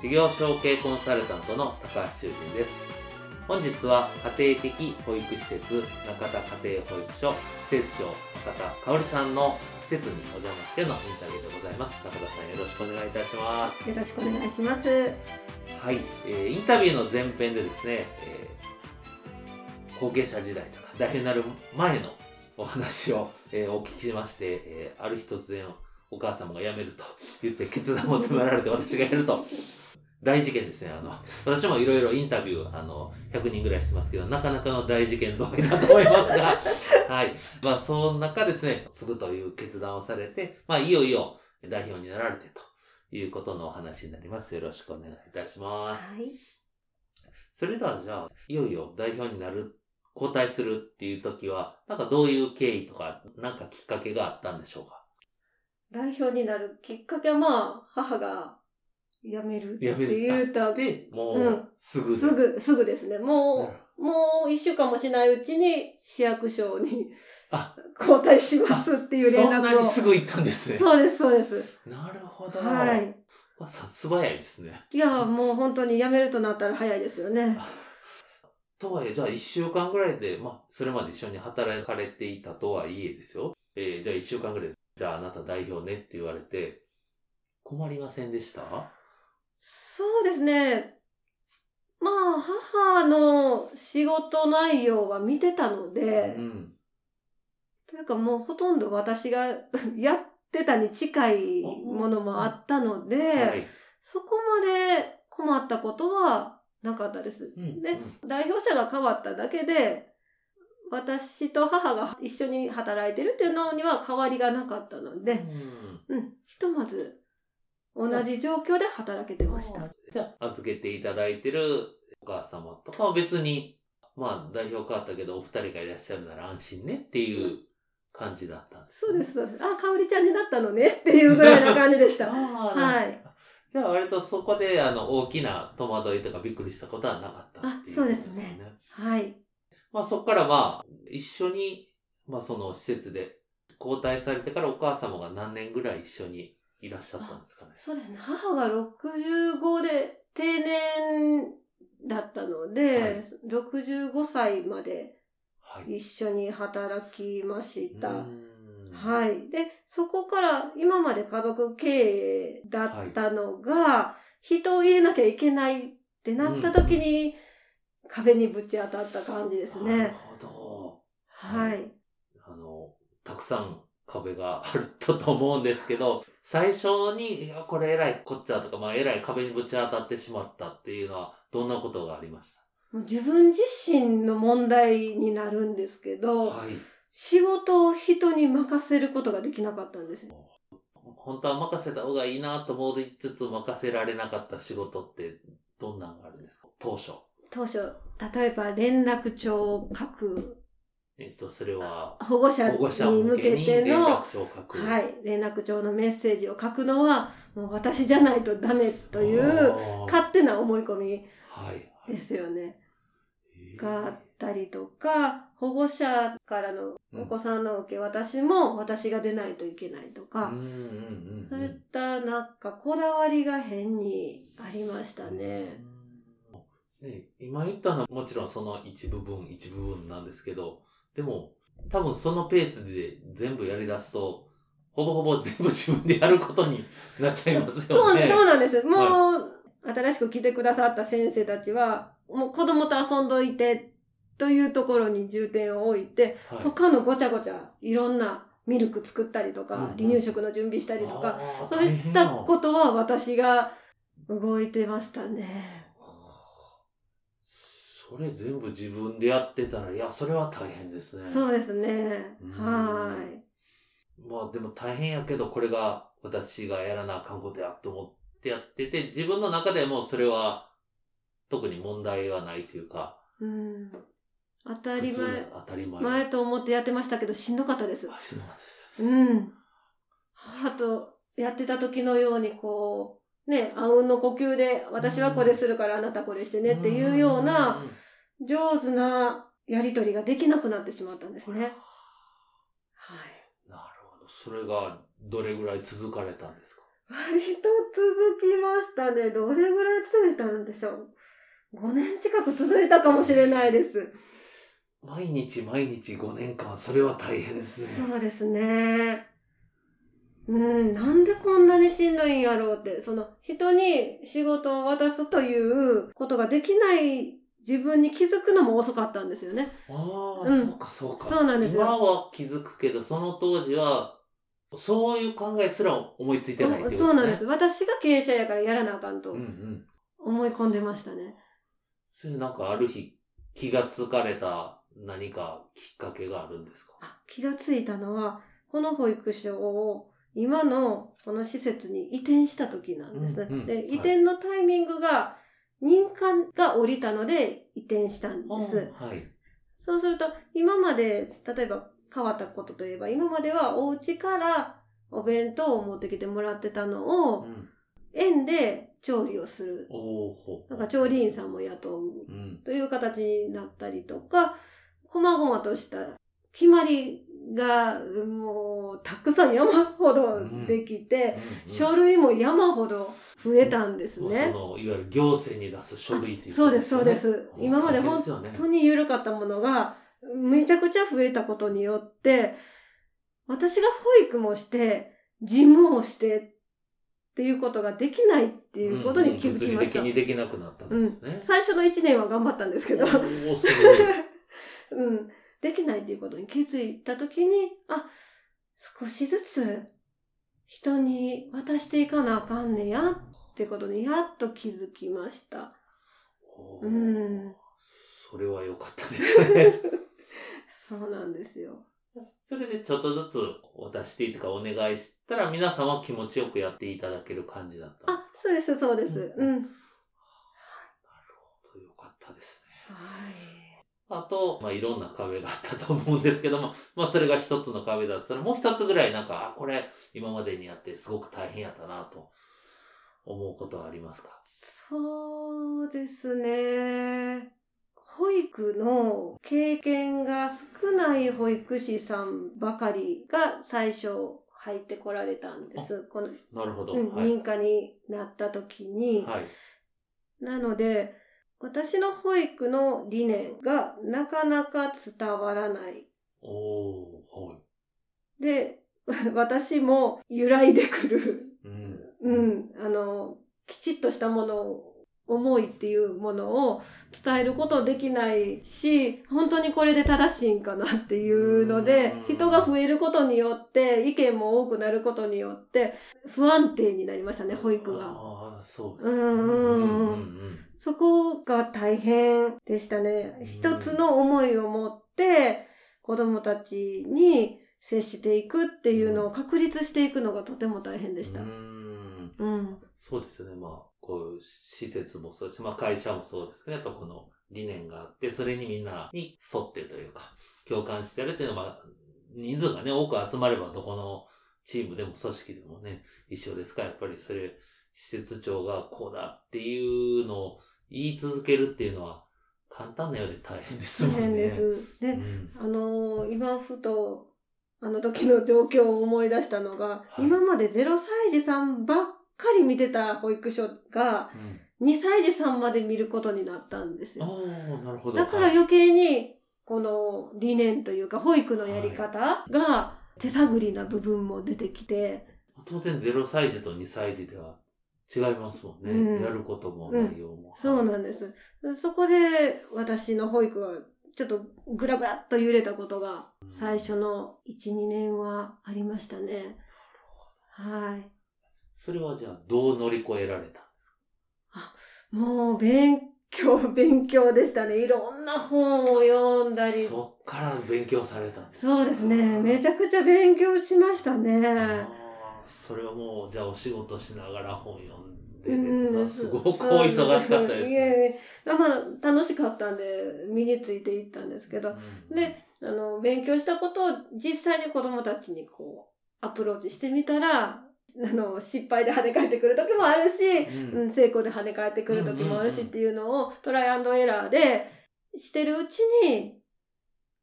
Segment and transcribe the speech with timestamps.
[0.00, 2.72] 事業承継コンサルタントの高橋修人です
[3.46, 7.34] 本日は家庭的保育施設中田家庭保育所
[7.70, 8.06] 施設長
[8.50, 14.88] 中田香織さんの施設にお邪魔してのインタビューでございます中田さんよろしくお願いいたしますよろしくお願いします。
[14.88, 21.44] はい、えーインタビューの前編でですね、えー後継者時代とか代表になる
[21.76, 22.14] 前の
[22.56, 25.66] お話を、えーお聞きしまして、えーある日突然
[26.10, 27.04] お母様が辞めると
[27.42, 29.44] 言って決断を迫られて私がやると。
[30.22, 30.90] 大事件ですね。
[30.90, 31.10] あの、
[31.46, 36.56] 私もいろいろインタビュー、あの、100人ぐらいしてますけど、なかなかの大事件通りだと思いますが、
[37.08, 37.34] はい。
[37.62, 42.60] まあ、その中ですね、継ぐという決断をされて、まあ、いよいよ代表になられてと
[43.16, 44.54] いうことのお話になります。
[44.54, 46.14] よろしくお願いいたします。
[46.14, 46.32] はい。
[47.54, 49.78] それではじゃあ、いよいよ代表になる、
[50.14, 55.00] 交代するっていう時は、なんかどういう経緯とか、なんかきっかけがあったんでしょうか？
[55.90, 58.59] 代表になるきっかけはまあ、母が
[59.22, 62.20] 辞めるって言うた、で、もうんう、すぐで。
[62.20, 63.18] すぐ、すぐですね。
[63.18, 64.14] なもるう、も
[64.46, 67.10] う一週間もしないうちに市役所に
[67.50, 69.82] あ交代しますっていう連そんな絡を。
[69.82, 70.78] にすぐ行ったんですね。
[70.78, 71.64] そうです、そうです。
[71.86, 72.60] なるほど。
[72.60, 73.14] はい。
[73.58, 74.80] わさ素早いですね。
[74.90, 77.58] いや、もう本当に辞めるとなったら早いですよね。
[78.78, 83.54] とはいえ、じゃあ一週間ぐらいで、まあ、それまで一緒に働かれていたとはいえですよ。
[83.76, 86.80] えーじゃあ一週間ぐらいで、じゃああなた代表ねって言われて、
[87.62, 88.90] 困りませんでした？
[89.60, 90.96] そうですね。
[92.00, 92.14] まあ、
[92.72, 96.72] 母の仕事内容は見てたので、うん。
[97.86, 99.46] というかもうほとんど私が
[99.96, 100.18] やっ
[100.50, 103.66] てたに近いものもあったので、はい。
[104.02, 107.52] そこまで困ったことはなかったです。
[107.54, 110.14] うんで、代表者が変わっただけで、
[110.90, 115.44] 私と母が一緒に働いてるっていうのには変わりがなかったのうんで、
[116.08, 117.19] うん、ひとまず
[117.94, 119.88] 同じ状況で働けてました。
[120.12, 121.88] じゃあ、預けていただいてる
[122.22, 123.78] お母様とかは別に、
[124.16, 127.58] まあ、代表変わったけど、お二人がいらっしゃるなら安心ねっていう
[128.12, 129.58] 感じだったんです、そうです、そうです。
[129.62, 132.30] あ、かおりちゃんになったのねっていうぐらいな感じでした。
[132.30, 133.22] はい。
[133.72, 138.60] じゃあ、割とそこで、あの、大きな戸惑いとかびっくりしたことはなかったっていうあそうですね。
[138.90, 139.36] はい。
[139.92, 141.90] まあ、そこからまあ、一緒に、
[142.26, 143.38] まあ、その施設で
[143.80, 147.72] 交代されてからお母様が何年ぐらい一緒にいらっしゃったんですかね。
[147.76, 148.16] そうですね。
[148.18, 151.54] 母が65で定年
[152.06, 155.16] だったので、はい65歳まで
[155.62, 155.96] はい。
[155.96, 158.08] 一緒に働きました。
[158.08, 159.50] うーんはい。
[159.50, 165.92] で、そこから今まで家族経営だったのが、人を入れなきゃいけないっ
[166.22, 167.34] てなった時に、
[168.08, 170.08] 壁にぶち当たった感じですなるね。
[170.10, 170.36] ほ
[171.28, 171.92] はい。
[172.42, 172.52] ど。
[172.52, 182.54] あの、たくさん壁があったと思うんですけど、最初に、いや、これ偉いこっちゃとか、まあ、偉い壁にぶち当たってしまったっていうのは、どんなことがありまし
[182.92, 186.70] もう自分自身の問題になるんですけたど、はい。
[187.12, 190.26] 仕事を人に任せることができなかったんです。
[191.02, 195.40] 本当は任せた方がいいなと思いつつ任せられなかった仕事って
[195.78, 196.68] どんなのがあるんですか？
[196.78, 197.12] 当初。
[197.50, 197.92] 当初、
[198.34, 200.59] 例えば連絡帳を書く、
[201.20, 204.04] えっ、と、それは、保護者に向けての。
[204.04, 204.24] は
[204.98, 211.24] いい、連絡帳のメッセージを書くのは、もう私じゃないとダメという、は勝手な思い込み。
[212.08, 212.80] ですよね。
[213.76, 220.50] があったりとか、保護者からのお子さんの受け渡しも私が出ないといけないとか、
[221.50, 225.84] そういったなんかこだわりが変にありましたね。
[227.02, 227.10] うん。
[227.10, 230.82] ね、今言ったのはもちろんその一部分一部分なんですけど、
[231.14, 231.52] でも
[231.90, 234.48] 多分そのペースで全部やり出すと、
[234.92, 236.84] ほぼほぼ全部自分でやることに
[237.18, 238.28] なっちゃいますよね。
[238.28, 238.82] そうなんです。
[238.82, 239.52] もう、
[239.82, 243.92] 新しく来てくださった先生たちは、もう子供と遊んどいて
[244.38, 251.40] というところに重点を置いて、はい他のごちゃごちゃいろんなミルク作ったりとか、うんうん離乳食の準備したりとか、
[251.70, 253.72] そういったことは私が
[254.28, 255.79] 動いてましたね。
[258.10, 261.30] それ全部自分でやってたら、いや、それは大変ですね。
[261.30, 262.36] そうですね。
[262.42, 263.16] うんは
[264.28, 270.68] まあでも大変やけど、これが私がやらなあかんことやと思ってやってて、自分の中でもそれは
[271.48, 273.44] 特に問題はないというか、い。
[273.44, 273.92] うん。
[274.66, 276.02] 当たり前、当たり前。
[276.02, 278.08] 前と思ってやってましたけど、しんどかったです。
[278.10, 279.52] あそうなんですうん。
[280.34, 283.19] 母とやってた時のように、こう、
[283.50, 287.84] ね、あうんの呼吸で、私はこれするからあなたこれしてねっていうような、
[288.40, 291.72] 上手なやりとりができなくなってしまったんですね。
[292.94, 293.70] はい。
[293.70, 294.28] なるほど。
[294.28, 296.82] それがどれぐらい続かれたんですか？
[297.10, 299.30] 割と続きましたね。
[299.30, 301.10] どれぐらい続いたんでしょう。
[301.74, 304.12] 5年近く続いたかもしれないです。
[305.02, 307.88] 毎日毎日5年間、それは大変ですね。
[308.08, 309.29] そうですね。
[310.52, 319.70] うん、なんでこんなにしんどいんやろうって、その人に仕事を渡すということができない自分に気づくのも遅かったんですよね。
[319.88, 321.28] ああ、うんそうかそうか。
[321.28, 324.18] そうなんですよ今は気づくけど、その当時は、
[324.76, 326.98] そういう考えすら思いついてないってことね。
[326.98, 327.44] そうなんです。
[327.44, 329.84] 私が経営者やからやらなあかんとうんうん。
[330.18, 331.36] 思い込んでましたね。
[332.08, 333.16] それなんかある日
[333.54, 336.92] 気がつかれた何かきっかけがあるんですか？
[337.00, 345.36] あ気がついたのは、この保育所を今のこの施設に移転した時なんですうんうんはい移転のタイミングが
[345.82, 348.92] 認可が降りたので移転したんです。
[348.98, 349.26] はい。
[349.78, 357.68] そうすると、今まで、例えば変わったことといえば、今まではお家からお弁当を持ってきてもらってたのうを、ん。
[358.12, 359.88] 園で調理をする。
[360.68, 362.60] なんか調理員さんも雇ううん。
[362.64, 364.58] という形になったりとか、
[365.04, 366.10] 細々とした
[366.52, 373.12] 決まりがもうたくさん山ほどできて、書類も山ほど
[373.44, 374.50] 増えたんですね。
[374.52, 377.16] そのいわゆる行政に出す書類っていうそうです、そうで。
[377.16, 377.50] す。
[377.58, 378.22] 今まで本
[378.56, 379.96] 当に緩かったものが
[380.36, 382.54] めちゃくちゃ増えたことによって、
[383.46, 390.00] 私が保育もして、事務をしてっていうことができないっていうことに気づきました。
[390.00, 391.42] うんうん物理的にできなくなったんですね。
[391.44, 393.98] 最初の1年は頑張ったんですけど、おーすごい。
[394.92, 395.30] うん、
[395.60, 398.06] できないっていうことに気づいたときに、あ、
[398.98, 399.88] 少しずつ
[400.66, 405.74] 人に渡していかなあかんねやってことにやっと気づきました。
[406.82, 407.54] うん。
[408.30, 409.74] それは良かったですね。
[410.74, 411.84] そうなんですよ。
[412.48, 413.38] それでちょっとずつ
[413.76, 419.18] 渡していいとかお願いしたら皆さんは気持ちよくやっていただける感じだったんあそうです、そうです。
[419.18, 419.62] ううんん。
[419.62, 419.70] なる
[421.62, 422.94] ほど、よかったですね。
[422.94, 423.69] はい。
[424.12, 432.28] あと、まあ、いろんな壁があったと思うんですけども、 まあ、それが一つの壁だったら、もう一つぐらいなんか、あ、これ、今までにやってすごく大変やったなと
[433.24, 434.40] 思うことはありますか？
[434.44, 437.54] そうですね。
[437.94, 444.08] 保育の経験が少ない保育士さんばかりが最初
[444.52, 446.02] 入ってこられたんです。
[446.12, 446.94] この、なるほど。
[446.94, 447.28] うんはい。
[447.28, 449.24] 認可になった時に。
[449.24, 449.46] はい。
[450.40, 451.14] なので、
[451.60, 456.06] 私の保育の理念がなかなか伝わらない。
[456.42, 457.54] おー、は
[458.40, 458.42] い。
[458.42, 458.82] で、
[459.34, 461.46] 私も揺らいでくる。
[461.64, 462.00] うん。
[462.20, 464.86] うん、あの、きちっとしたものを、
[465.30, 475.94] 思いっていうものを伝えることできないし、本当にこれで正しいんかなっていうのでうん、人が増えることによって、意見も多くなることによって、
[476.34, 478.49] 不安定になりましたね、保育が。
[478.60, 479.22] ああ、そうですね。
[479.22, 483.36] うんうんうんうんうんそこが大変でしたね。
[483.38, 485.68] うん一つの思いを持って、
[486.00, 491.44] 子供たちに接していくっていうのを確立していくのがとても大変でしたう。
[491.44, 492.78] んうん。
[492.98, 493.56] そうですよね。
[493.56, 500.32] まあ、こう、施設もそうですし、まあ会社もそうですけど、やっぱこの理念があって、それにみんなに沿ってというか、
[500.66, 501.82] 共感してるっていうのは、まあ、
[502.34, 504.26] 人数がね、多く集まればどこの
[504.64, 507.54] チームでも組織でもね、一緒ですから、やっぱりそれ、
[507.94, 512.24] 施設長がこうだっていうのを言い続けるっていうのは、
[512.68, 514.22] 簡単なようで大変です大もんね。
[514.22, 514.62] 変です。
[514.62, 515.50] うで、ん。
[515.58, 517.26] あのー今ふと、
[517.80, 522.06] あの時の状況を思い出したのが、はい今まで0歳児さんばっ
[522.36, 524.30] かり見てた保育所が、
[524.80, 527.32] うん、2歳児さんまで見ることになったんですあよ。
[527.80, 528.18] あ、なるほど。
[528.18, 535.26] だから余計に、この理念というか、保育のやり方が手探りな部分も出てきて、
[535.64, 537.56] 当然0歳児と2歳児では
[538.14, 538.90] 違いますもんね。
[538.90, 540.54] うんやることも内容も。
[540.56, 541.32] そうなんです。
[541.76, 543.68] そこで私の保育が
[544.16, 549.56] ちょっとぐらぐらっと揺れたことが最初の1、2年はありましたね。
[550.50, 551.10] はい。
[551.76, 553.90] それはじゃあどう乗り越えられたんです
[554.52, 554.74] か？
[555.12, 557.78] もう勉強、 勉強でしたね。
[557.78, 559.86] いろんな本を読んだり。
[559.86, 562.40] そっから勉強されたんですそうですね。
[562.40, 564.99] めちゃくちゃ勉強しましたね。
[565.50, 569.08] それはもう、じゃあお仕事しながら本読んで、うん。
[569.08, 571.20] すごくお忙しかったですいえいね。
[571.46, 575.16] えまあ、楽しかったんで、身についていったんですけど、うん。
[575.16, 580.64] で、あの、勉強したことを実際に子供たちにこう、アプローチしてみたら、
[581.04, 583.24] あの、失敗で跳ね返ってくる時もあるし、
[583.72, 583.80] うん。
[583.82, 587.70] うん、成功で跳ね返ってくる時もあるしっていうのをトライアンドエラーで
[588.16, 589.40] してるうちに、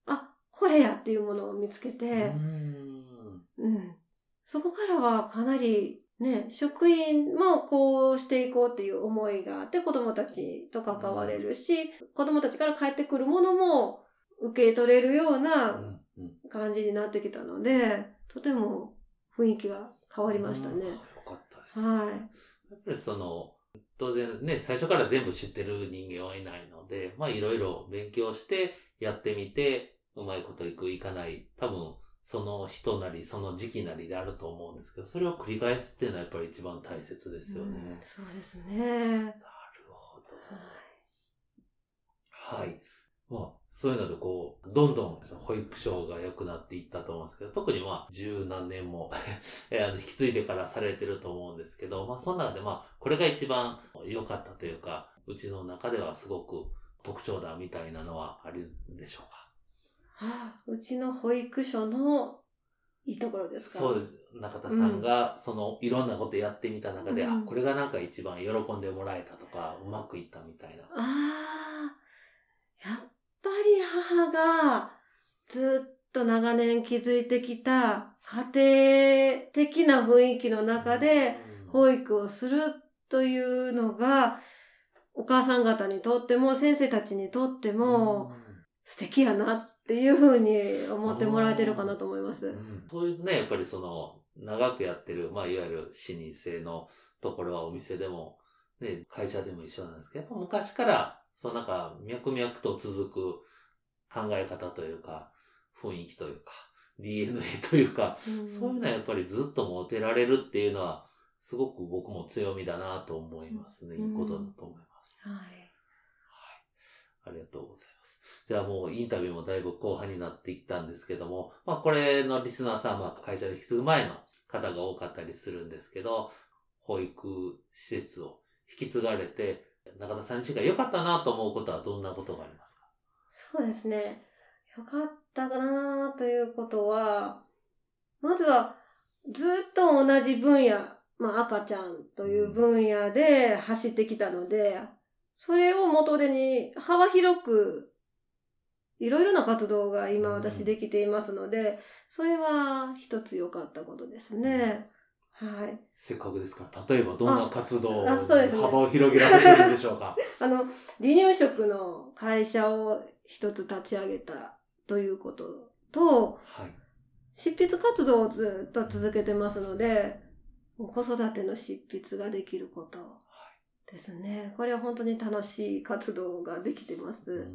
[0.05, 3.45] あ、これやっていうものを見つけて、うん。
[3.57, 3.96] うん。
[4.47, 14.03] そこからはかなりね、職員もこうしていこうっていう思いがあって子供たちと関われるし、子供たちから返ってくるものも
[14.41, 15.99] 受け取れるよううな
[16.49, 18.95] 感じになってきたので、とても
[19.37, 20.75] 雰囲気が変わりましたね。
[20.75, 21.79] うんよかったです。
[21.79, 22.07] はい。
[22.09, 22.15] や
[22.77, 23.53] っぱりその、
[23.99, 31.93] 当然ね、最初から全部知ってる人間はいないので、まあいろいろ勉強してやってみて、うまいこといくいかない、多分
[32.27, 37.79] その人なりその時期なりであると思うんですけど、それを繰り返すっていうのはやっぱり一番大切ですよね。
[37.79, 38.77] うんそうですね。
[38.77, 39.33] なる
[39.89, 40.25] ほど。
[42.29, 42.81] はい。
[43.29, 49.09] まあ、そういうのでこう、どんどん保育所が良くなっていったと思うんですけど、特にまあ、十何年も
[49.71, 56.65] 引き継いでからされてると思うんですけど、まあ、その中でまあ、これが一番良かったというか、うちの中ではすごく
[57.03, 59.46] 特徴だみたいなのはあるんでしょうか？
[60.65, 62.41] うちの保育所の
[63.05, 63.79] いいところですか？
[63.79, 64.13] そうです。
[64.33, 67.43] 中田さんが、その、いろんなことやってみた中で、うん。
[67.43, 70.83] あ、これがなんか一番喜んでもらえたとか、うまくいったみたいな。
[70.83, 72.99] ああ、やっ
[73.41, 74.91] ぱり母が
[75.47, 78.15] ずっと長年築いてきた
[78.53, 81.71] 家庭的な雰囲気の中でうん。
[81.71, 82.75] 保育をする
[83.09, 84.41] というのが
[85.13, 88.33] お母さん方にとっても先生たちにとっても
[88.83, 92.47] 素敵やなっていうふうに思ってもらえてるかなと思います。
[92.47, 96.89] うんそういうね、やっぱりその、長くやってる、まあ、いわゆる老舗の
[97.21, 98.37] ところはお店でも、
[98.79, 103.33] ね、会社でも一緒なんですけど、やっぱ昔から、そのなんか、脈々と続く
[104.13, 105.31] 考え方というか、
[105.81, 106.51] 雰囲気というか、
[106.99, 111.07] DNA というか、うんそういうのはやっぱりずっと持てられるっていうのは、
[111.43, 113.95] すごく僕も強みだなと思いますね。
[113.95, 115.17] いいことだと思います。
[115.21, 115.71] はい。
[117.25, 117.96] ありがとうございます。
[118.47, 124.15] じゃあもうインタビューもだいぶ後半になってきたんですけども、まあこれのリスナーさんは会社で引き継ぐ前の
[124.47, 126.31] 方が多かったりするんですけど、
[126.81, 128.39] 保育施設を
[128.71, 129.67] 引き継がれて、
[129.99, 132.81] 中田さん自身が良かったなと思うことはどんなことがありますか？
[133.33, 134.25] そうですね。
[134.77, 137.41] よかったかなということは、
[138.21, 138.75] まずは
[139.29, 140.77] ずっと同じ分野、
[141.19, 144.79] まあ赤ちゃんという分野で走ってきたので、
[145.37, 147.91] それを元手に幅広く
[148.99, 154.89] いろいろな活動が今私できていますので、それは一つ良かったことですね。
[155.31, 155.79] はい。
[155.95, 160.15] せっかくですから、例えばどんな活動ああそうですね幅を広げられてるんでしょうか？
[160.39, 160.69] あの、離
[161.13, 166.73] 乳食の会社を一つ立ち上げたということと、はい。
[167.35, 170.19] 執筆活動をずっと続けてますので、
[170.77, 173.21] 子育ての執筆ができること
[173.91, 174.53] ですね。
[174.57, 177.47] これは本当に楽しい活動ができてます。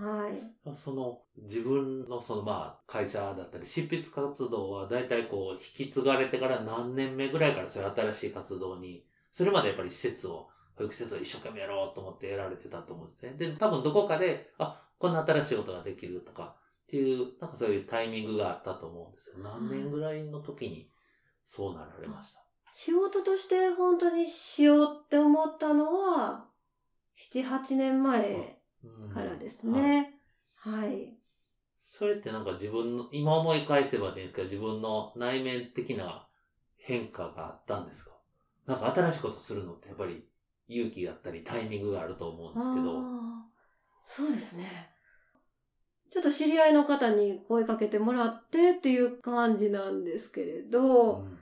[0.00, 0.74] うんはい。
[0.74, 13.34] その自分のそのまあ会社だったり執筆活動は大体こう引き継がれてから何年目ぐらいからそういう新しい活動に、それまでやっぱり施設を、保育施設を一生懸命やろうと思ってやられてたと思うんですね。
[13.36, 19.36] で、多分どこかで、あ、こんな新しいことができるとかっていう、なんかそういうタイミングがあったと思うんですよ。
[19.38, 20.90] 何年ぐらいの時に
[21.46, 22.40] そうなられました？
[22.72, 26.46] 仕事として本当にしようって思ったのは、
[27.32, 28.44] 7、8年前うん
[29.12, 30.14] からですはいね。
[30.56, 31.16] はい。
[31.76, 36.28] それってなんか自分の、今思い返せばでいいんですけど、自分の内面的な
[36.76, 38.10] 変化があったんですか？
[38.66, 40.24] なんか新しいことするのってやっぱり
[40.68, 43.02] 勇気だったりタイミングがあると思うんですけど。
[44.04, 44.90] そうですね。
[46.12, 51.38] ちょっと知り合いの方に声かけてもらってっていう感じなんですけれど、うん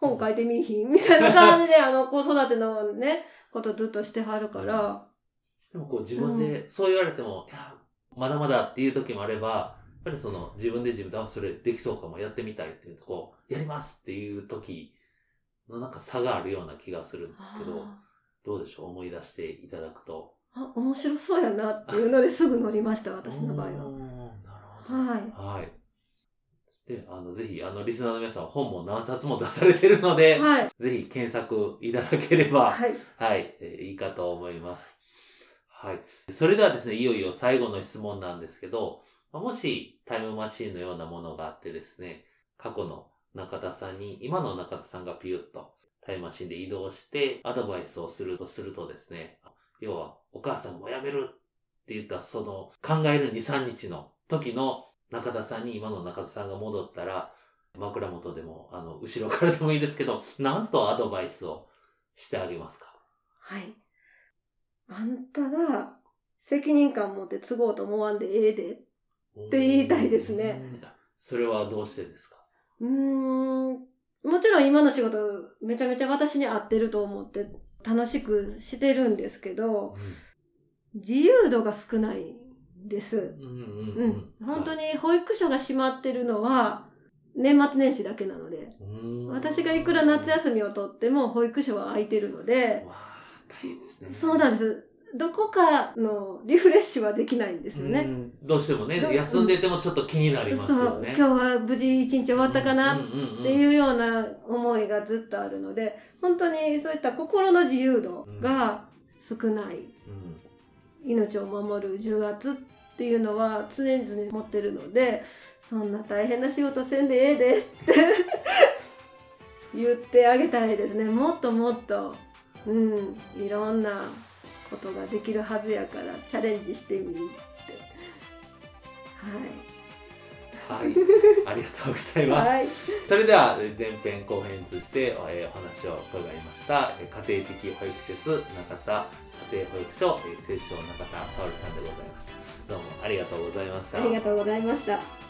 [0.00, 0.92] 本書いてみいひん？
[0.92, 5.07] みたいな感じで、あの、子育てのね、ことずっとしてはるから、
[5.72, 7.74] でもこう自分でそう言われても、いや、
[8.16, 14.94] まだまだっていう時もあれば、やっぱりその自分で自分で、あ、それできそうかも、やってみたいっていうと、こう、やりますっていう時
[15.68, 17.98] のなんか差があるような気がするんですけど、あ
[18.44, 18.86] どうでしょう？
[18.86, 20.34] 思い出していただくと。
[20.56, 23.72] ーあ、面白そうやなっていうのですぐ乗りました、私の場合は。
[23.72, 23.84] なる
[24.86, 24.98] ほど。
[24.98, 25.56] はい。
[25.58, 25.72] はい。
[26.88, 30.68] で、あの、ぜひ、あの、リスナーの皆さん、本も何冊も出されてるので、はい。
[30.80, 32.94] ぜひ検索いただければ、はい。
[33.18, 34.97] はい、えーいいかと思います。
[35.80, 36.32] はい。
[36.32, 42.24] それではですね、いよいよ最後の質問なんですけど、もしタイムマシンのようなものがあってですね、
[42.56, 49.38] 過去の中田さんに、今の中田さんがピュッとタイムマシンで移動してアドバイスをするとするとですね、
[49.80, 51.34] 要はお母さんもうやめるっ
[51.86, 57.32] て言ったその考える2、3日の時の中田さんに今の中田さんが戻ったら、
[57.78, 61.68] 枕元でも、あの、後ろからでもいいですけど、なんとアドバイスを
[62.16, 62.92] してあげますか？
[63.38, 63.72] はい。
[64.88, 65.96] あんたが
[66.40, 68.72] 責任感持って都合と思わんでええで。
[68.72, 70.80] って言いたいですねうん。
[71.22, 72.36] それはどうしてですか？
[72.80, 73.72] うーん。
[74.24, 75.18] もちろん今の仕事
[75.62, 77.46] めちゃめちゃ私に合ってると思って
[77.84, 79.94] 楽しくしてるんですけど、
[80.94, 83.16] 自由度が少ないんです。
[83.16, 83.58] うんうん
[83.96, 84.32] ううんん。
[84.44, 86.88] 本当に保育所が閉まってるのは
[87.36, 93.07] 年末年始だけなので、うん私がいくら夏休みを取っても保育所は空いてるので、わあ、
[93.48, 94.08] 大変ですね。
[94.12, 94.84] そうなんです。
[95.14, 98.00] どこかのリフレッシュはできないんですよね。
[98.00, 101.14] うんどうしてもね、ど休んでてもちょっと気になりますそう、よね。
[101.16, 108.84] 今日は無事一日終わったかなっっていうような思いがずっとあるので、本当にそういった心の自由度が
[109.18, 109.78] 少ない。
[111.04, 112.54] 命を守る重圧っ
[112.96, 115.24] ていうのは常々持ってるので、
[115.68, 117.94] そんな大変な仕事せんでええでって
[119.74, 121.04] 言ってあげたいですね。
[121.04, 122.14] もっともっと、
[122.66, 124.02] うん、いろんな
[124.70, 127.78] ことができるはずやからチャレンジしてみるって。
[130.68, 130.88] はい、
[131.46, 132.40] ありがとうございはい。
[132.40, 132.48] ます。
[132.50, 132.68] はい。
[133.08, 139.06] それではえー前編後編通して、えーお話を伺いました、えー家庭的保育施設中田
[139.52, 142.74] 家庭保育所、えー、清少中田薫さんでございました。
[142.74, 144.02] どうもありがとうございました。
[144.02, 145.27] ありがとうございました。